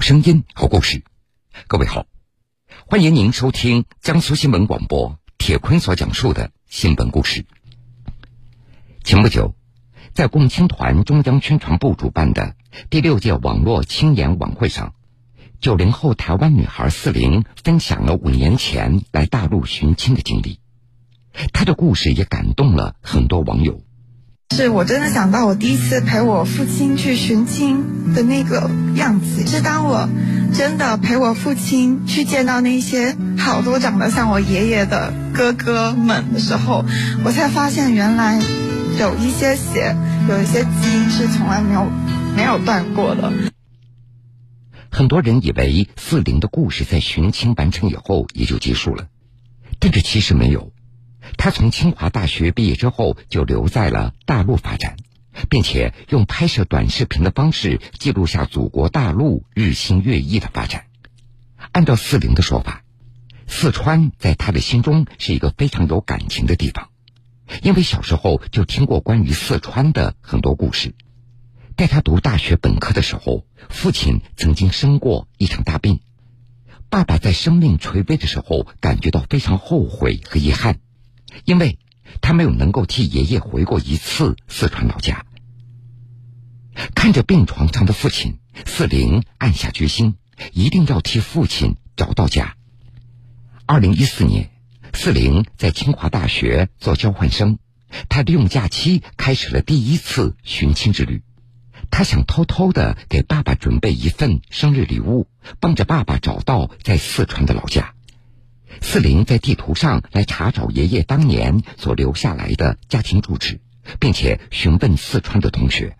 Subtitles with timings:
[0.00, 1.04] 声音，好故事。
[1.68, 2.06] 各位好，
[2.86, 7.44] 欢迎您收听江苏新闻广播铁坤所讲述的新闻故事。
[9.04, 9.54] 前不久，
[10.14, 12.56] 在共青团中央宣传部主办的
[12.88, 14.94] 第六届网络青年晚会上，
[15.60, 20.60] 九零后台湾女孩四零分享了五年前来大陆寻亲的经历。
[21.52, 23.82] 她的故事也感动了很多网友。
[24.52, 29.46] 是我真的想到我第一次陪我父亲去寻亲的那个样子。
[29.46, 30.08] 是当我
[30.52, 36.84] 真的陪我父亲去见到那些好多长得像我爷爷的哥哥们的时候，
[37.24, 38.42] 我才发现原来
[38.98, 39.94] 有一些血，
[40.28, 41.86] 有一些基因是从来没有
[42.36, 43.32] 没有断过的。
[44.90, 49.06] 很多人以为四零的故事在寻亲完成以后也就结束了，
[49.78, 50.72] 但这其实没有。
[51.36, 54.96] 他从清华大学毕业之后，就留在了大陆发展，
[55.48, 60.86] 并且用拍摄短视频的方式记录下祖国大陆日新月异的发展。
[61.72, 62.82] 按照四零的说法，
[63.46, 66.88] 四川在他的心中是一个非常有感情的地方，
[67.62, 70.94] 因为小时候就听过关于四川的很多故事。
[71.76, 76.00] 在他读大学本科的时候，父亲曾经生过一场大病，
[76.90, 80.80] 爸爸在生命垂危的时候感觉到非常后悔和遗憾。
[81.44, 81.78] 因为
[82.20, 85.24] 他没有能够替爷爷回过一次四川老家，
[86.94, 90.16] 看着病床上的父亲，四零暗下决心，
[90.52, 92.56] 一定要替父亲找到家。
[93.66, 94.50] 二零一四年，
[94.92, 97.58] 四零在清华大学做交换生，
[98.08, 101.22] 他利用假期开始了第一次寻亲之旅。
[101.90, 105.26] 他想偷偷的给爸爸准备一份生日礼物，
[105.60, 107.94] 帮着爸爸找到在四川的老家。
[108.80, 113.60] 四零在地图上来查找爷爷当年所留下来的家庭住址，
[113.98, 115.96] 并且询问四川的同学，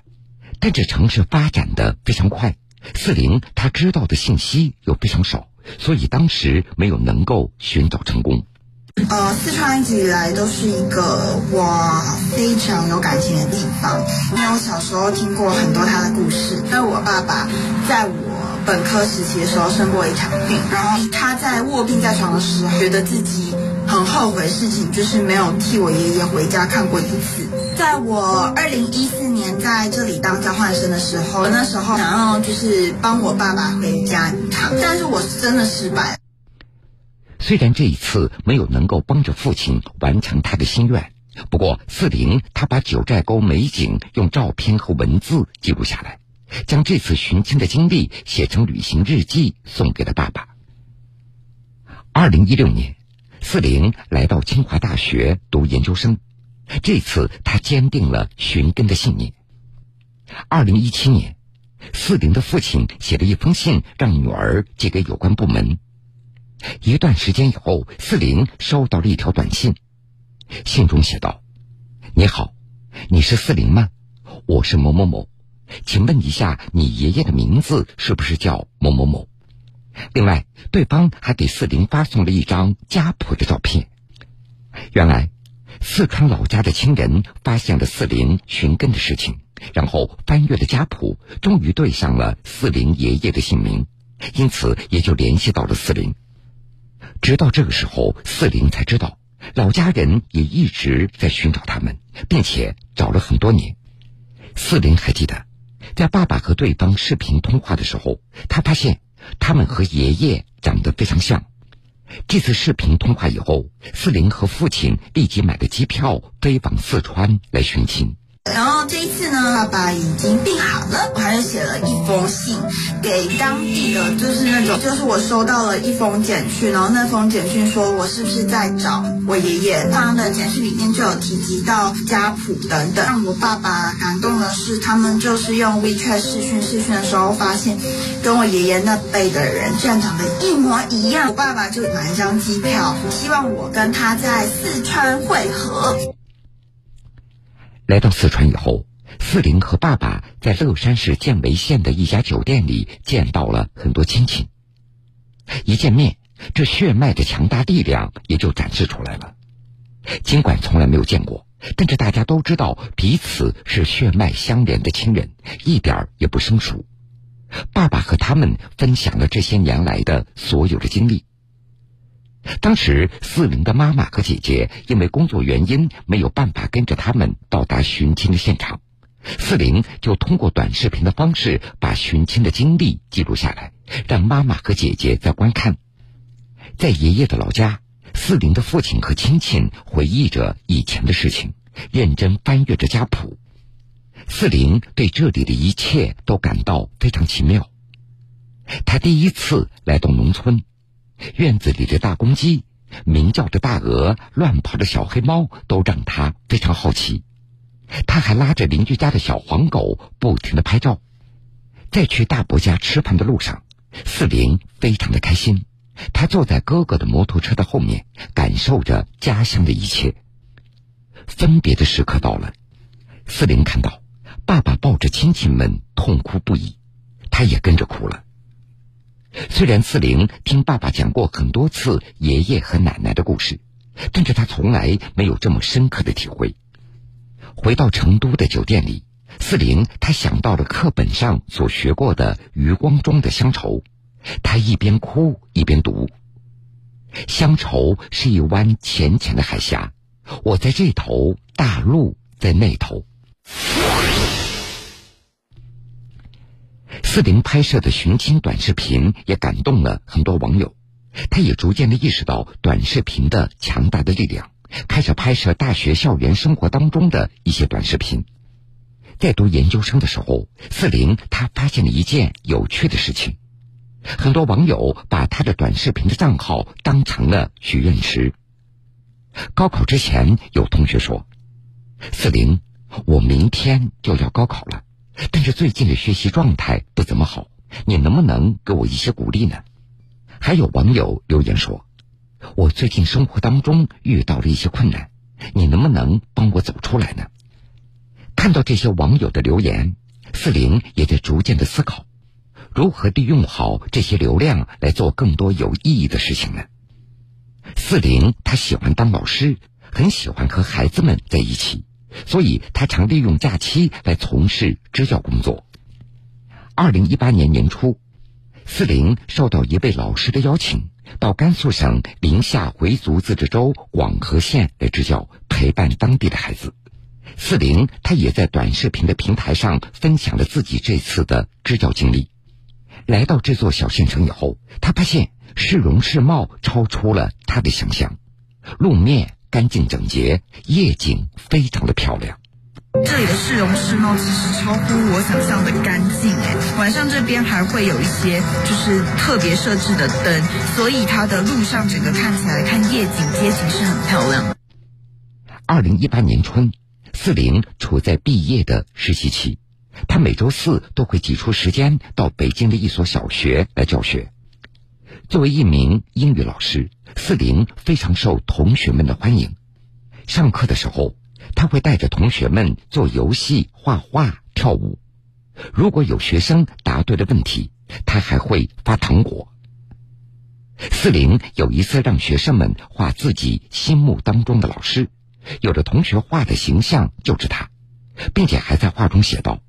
[0.61, 2.57] 但这城市发展的非常快，
[2.95, 8.47] 四零他知道的信息又非常少，所以当时没有能够寻找成功。
[9.09, 12.03] 呃，四川一直以来都是一个我
[12.33, 14.01] 非常有感情的地方，
[14.37, 17.49] 因为我小时候听过很多他的故事，因为我爸爸
[17.89, 18.30] 在我。
[18.71, 23.53] 本科时期的时候生过一场病，然后他在卧病在床的时候，觉得自己
[23.85, 27.49] 很后悔事情，就是没有替我爷爷回家看过一次。
[27.77, 36.21] 在我二零一四年在这里当交换生的时候，那时候想要就是帮我爸爸回家一趟，但是我是真的失败。
[37.41, 41.11] 虽然这一次没有能够帮着父亲完成他的心愿，
[41.51, 46.20] 不过四零他把九寨沟美景用照片和文字记录下来。
[46.67, 50.49] 将这次寻亲的经历写成旅行日记，送给了爸爸。
[52.13, 52.97] 二零一六年，
[53.41, 56.19] 四零来到清华大学读研究生，
[56.83, 59.33] 这次他坚定了寻根的信念。
[60.49, 61.37] 二零一七年，
[61.93, 65.79] 四零的父亲写了一封信，让女儿寄给有关部门。
[66.83, 69.75] 一段时间以后，四零收到了一条短信，
[70.67, 71.43] 信中写道
[72.15, 72.53] ：“你好，
[73.09, 73.89] 你是四零吗？
[74.47, 75.29] 我是某某某。”
[75.85, 79.29] 请问一下，你爷爷的名字是不是叫某某某？
[80.13, 83.89] 另外，对方还给四零发送了一张家谱的照片。
[84.93, 85.31] 原来，
[85.81, 89.41] 四川老家的亲人发现了四零寻根的事情，
[89.75, 93.87] 然后翻阅了家谱，终于对上了四零爷爷的姓名，
[94.35, 96.15] 因此也就联系到了四零。
[97.21, 99.19] 直到这个时候，四零才知道，
[99.55, 101.99] 老家人也一直在寻找他们，
[102.29, 103.77] 并且找了很多年。
[104.55, 105.50] 四零还记得。
[105.95, 109.01] 在爸爸和对方视频通话的时候，他发现
[109.39, 111.45] 他们和爷爷长得非常像。
[112.27, 118.17] 这次视频通话以后，四零和父亲立即买了机票飞往四川来寻亲。
[118.45, 122.57] 然后这一次呢，爸爸已经病好了，我还是写了一封信
[123.03, 129.87] 给当地的，就是那种，就是我收到了一封简讯，然后那封简讯说我是不是在找我爷爷？
[129.93, 133.05] 他的简讯里面就有提及到家谱等等。
[133.05, 137.79] 让我爸爸感动的是，他们就是用 WeChat 视讯视讯的时候，发现
[138.23, 141.29] 跟我爷爷那辈的人竟然长得一模一样。
[141.29, 145.95] 我爸爸就买一张机票，希望我跟他在四川会合。
[147.91, 148.87] 来到四川以后，
[149.19, 154.47] 四零和爸爸在乐山市犍为县的一家酒店里见到了很多亲戚。
[155.65, 156.17] 一见面，
[156.55, 159.35] 这血脉的强大力量也就展示出来了。
[160.23, 165.33] 尽管从来没有见过，但是大家都知道彼此是血脉相连的亲人，
[165.65, 166.87] 一点也不生疏。
[167.73, 171.25] 爸爸和他们分享了这些年来的所有的经历。
[172.59, 178.81] 当时，四零的妈妈和姐姐因为工作原因没有办法跟着他们到达寻亲的现场，
[179.23, 183.73] 四零就通过短视频的方式把寻亲的经历记录下来，
[184.09, 185.77] 让妈妈和姐姐在观看。
[186.77, 187.81] 在爷爷的老家，
[188.15, 191.55] 四零的父亲和亲戚回忆着以前的事情，
[191.93, 193.39] 认真翻阅着家谱。
[194.27, 197.69] 四零对这里的一切都感到非常奇妙。
[198.87, 200.63] 他第一次来到农村，
[201.37, 202.65] 院子里的大公鸡、
[203.05, 207.25] 鸣叫的大鹅、乱跑的小黑猫都让他非常好奇。
[208.07, 211.01] 他还拉着邻居家的小黄狗不停的拍照。
[211.91, 213.65] 在去大伯家吃饭的路上，
[214.05, 215.65] 四零非常的开心。
[216.13, 220.15] 他坐在哥哥的摩托车的后面，感受着家乡的一切。
[221.27, 222.53] 分别的时刻到了，
[223.27, 224.01] 四零看到
[224.47, 226.79] 爸爸抱着亲戚们痛哭不已，
[227.31, 228.23] 他也跟着哭了。
[229.49, 233.61] 虽然四零听爸爸讲过很多次爷爷和奶奶的故事，
[234.13, 236.57] 但是他从来没有这么深刻的体会。
[237.55, 239.05] 回到成都的酒店里，
[239.39, 243.83] 四零他想到了课本上所学过的余光中的乡愁，
[244.43, 246.09] 他一边哭一边读
[247.29, 249.93] ：“乡愁是一湾浅浅的海峡，
[250.43, 253.05] 我在这头，大陆在那头。”
[257.03, 260.75] 四零拍摄的寻亲短视频也感动了很多网友，
[261.31, 264.51] 他也逐渐的意识到短视频的强大的力量。
[264.87, 268.25] 开始拍摄大学校园生活当中的一些短视频。
[269.19, 273.37] 在读研究生的时候，四零他发现了一件有趣的事情，
[274.03, 278.33] 很多网友把他的短视频的账号当成了许愿池。
[279.55, 281.27] 高考之前，有同学说
[282.13, 282.61] ：“四零，
[283.05, 284.85] 我明天就要高考了，
[285.31, 287.49] 但是最近的学习状态不怎么好，
[287.85, 289.63] 你能不能给我一些鼓励呢？”
[290.41, 291.85] 还有网友留言说。
[292.57, 295.11] 我最近生活当中遇到了一些困难，
[295.53, 297.27] 你能不能帮我走出来呢？
[298.35, 299.95] 看到这些网友的留言，
[300.33, 302.07] 四零也在逐渐的思考，
[302.75, 306.65] 如何利用好这些流量来做更多有意义的事情呢？
[307.77, 309.59] 四零他喜欢当老师，
[309.93, 311.85] 很喜欢和孩子们在一起，
[312.27, 315.65] 所以他常利用假期来从事支教工作。
[316.75, 317.99] 二零一八年年初，
[318.67, 320.91] 四零受到一位老师的邀请。
[321.19, 326.73] 到甘肃省临夏回族自治州广河县来支教，陪伴当地的孩子。
[327.37, 332.31] 四零他也在短视频的平台上分享了自己这次的支教经历。
[333.07, 338.17] 来到这座小县城以后，他发现市容市貌超出了他的想象，
[338.79, 342.39] 路面干净整洁，夜景非常的漂亮。
[343.05, 350.43] 这里的市容市貌其实超乎我想象的干净哎，晚上这边还会有一些就是特别设置的灯，
[350.75, 354.57] 所以它的路上整个看起来看夜景街景是很漂亮。
[355.67, 356.73] 二零一八年春，
[357.15, 359.59] 四零处在毕业的实习期，
[360.09, 364.33] 他每周四都会挤出时间到北京的一所小学来教学。
[365.31, 369.55] 作为一名英语老师，四零非常受同学们的欢迎。
[370.27, 371.15] 上课的时候。
[371.55, 375.01] 他会带着同学们做游戏、画画、跳舞。
[375.73, 377.73] 如果有学生答对了问题，
[378.07, 379.53] 他还会发糖果。
[380.79, 385.09] 四零有一次让学生们画自己心目当中的老师，
[385.61, 387.71] 有的同学画的形象就是他，
[388.33, 389.61] 并且还在画中写道：“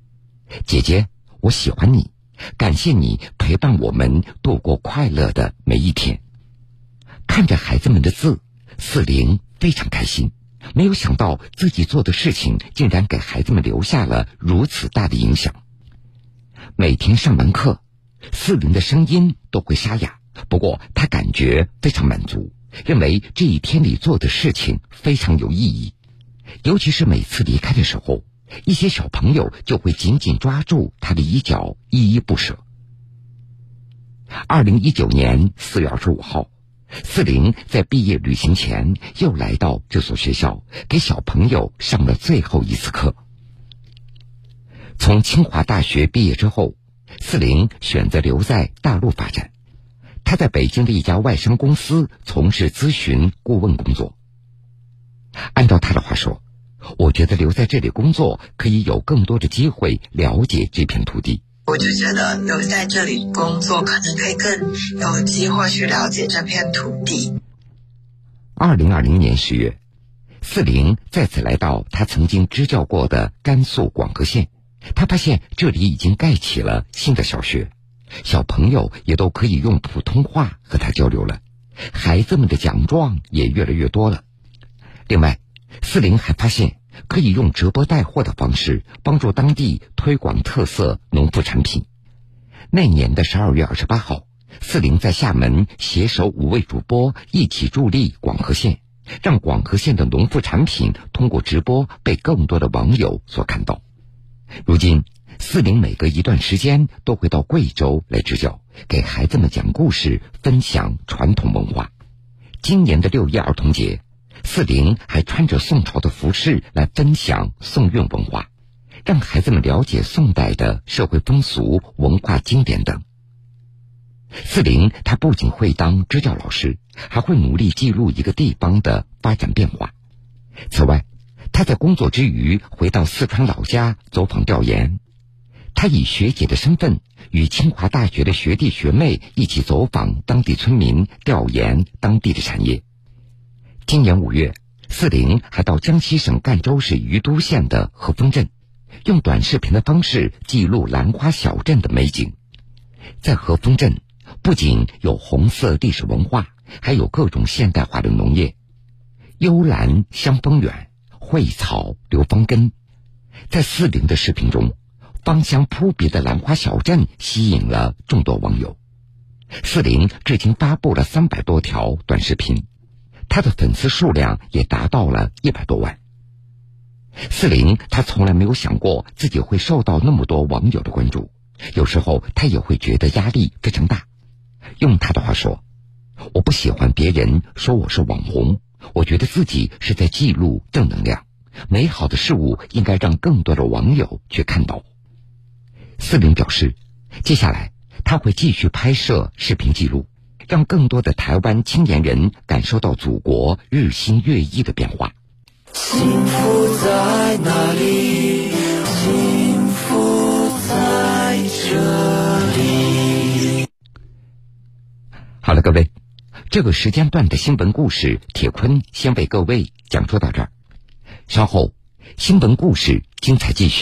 [0.64, 1.08] 姐姐，
[1.40, 2.11] 我喜欢你，
[2.56, 6.20] 感谢你陪伴我们度过快乐的每一天。”
[7.26, 8.40] 看着孩子们的字，
[8.78, 10.32] 四零非常开心。
[10.74, 15.54] 没有想到自己做的事情竟然给孩子们留下了如此大的影响。
[16.76, 17.80] 每天上完课，
[18.32, 22.52] 四零的声音都会沙哑，不过他感觉非常满足，
[22.86, 25.94] 认为这一天里做的事情非常有意义。
[26.62, 28.22] 尤其是每次离开的时候，
[28.64, 32.58] 一些小朋友就会紧紧抓住他的衣角，依依不舍。
[34.46, 36.48] 二零一九年四月二十五号。
[37.04, 43.16] 四零在毕业旅行前又来到这所学校，给小朋友上了最后一次课。
[44.98, 46.74] 从清华大学毕业之后，
[47.18, 49.52] 四零选择留在大陆发展。
[50.22, 54.14] 他在北京的一家外商公司从事咨询顾问工作。
[55.54, 56.42] 按照他的话说，
[56.98, 61.42] 我觉得留在这里工作可以有更多的机会了解这片土地。
[61.64, 67.40] 我就觉得留在这里工作，可能可以更有机会去了解这片土地。
[68.54, 69.78] 二零二零年十月，
[70.42, 74.48] 四零再次来到他曾经支教过的甘肃广河县，
[74.96, 77.70] 他发现这里已经盖起了新的小学，
[78.24, 81.38] 小朋友也都可以用普通话和他交流了，
[81.92, 84.24] 孩子们的奖状也越来越多了。
[85.06, 85.38] 另外，
[85.80, 86.76] 四零还发现。
[87.08, 91.86] 可以用直播带货的方式帮助当地推广特色农副产品。
[92.70, 94.26] 那年的十二月二十八号，
[94.60, 98.80] 四零在厦门携手五位主播一起助力广河县，
[99.22, 103.80] 让广河县的农副产品通过直播被更多的网友所看到。
[104.66, 105.04] 如今，
[105.38, 111.90] 四零每隔一段时间都会到贵州来支教，给孩子们讲故事，分享传统文化。
[112.60, 114.02] 今年的六一儿童节，
[114.44, 118.48] 四零还穿着宋朝的服饰来分享宋韵文化。
[119.04, 123.02] 让孩子们了解宋代的社会风俗、文化经典等。
[124.30, 129.90] 四零，他不仅会当支教老师，还会努力记录一个地方的发展变化。
[130.70, 131.04] 此外，
[131.50, 135.00] 他在工作之余回到四川老家走访调研。
[135.74, 142.84] 他以学姐的身份，与清华大学的学弟学妹一起走访当地村民，调研当地的产业。
[143.86, 144.54] 今年五月，
[144.88, 148.48] 四零还到江西省赣州市于都县的和丰镇。
[149.04, 152.34] 用短视频的方式记录兰花小镇的美景，
[153.20, 154.00] 在和丰镇
[154.40, 156.48] 不仅有红色历史文化，
[156.80, 158.54] 还有各种现代化的农业。
[159.38, 162.72] 幽兰香风远，蕙草流芳根。
[163.50, 164.74] 在四零的视频中，
[165.24, 168.78] 芳香扑鼻的兰花小镇吸引了众多网友。
[169.64, 172.66] 四零至今发布了三百多条短视频，
[173.28, 175.98] 他的粉丝数量也达到了一百多万。
[177.30, 181.30] 四零，他从来没有想过自己会受到那么多网友的关注，
[181.74, 184.04] 有时候他也会觉得压力非常大。
[184.78, 185.62] 用他的话说
[186.32, 188.60] ：“我不喜欢别人说我是网红，
[188.94, 191.26] 我觉得自己是在记录正能量，
[191.68, 194.82] 美好的事物应该让更多的网友去看到。”
[195.98, 196.74] 四零表示，
[197.22, 197.72] 接下来
[198.04, 200.06] 他会继续拍摄视频记录，
[200.48, 205.12] 让更多的台湾青年人感受到祖国日新月异的变化。
[205.72, 208.50] 幸福在哪里？
[208.84, 211.76] 幸福在这
[212.56, 213.66] 里。
[215.40, 215.90] 好了，各位，
[216.50, 220.52] 这个时间段的新闻故事，铁坤先为各位讲述到这儿。
[221.26, 221.72] 稍后，
[222.16, 223.80] 新闻故事精彩继续。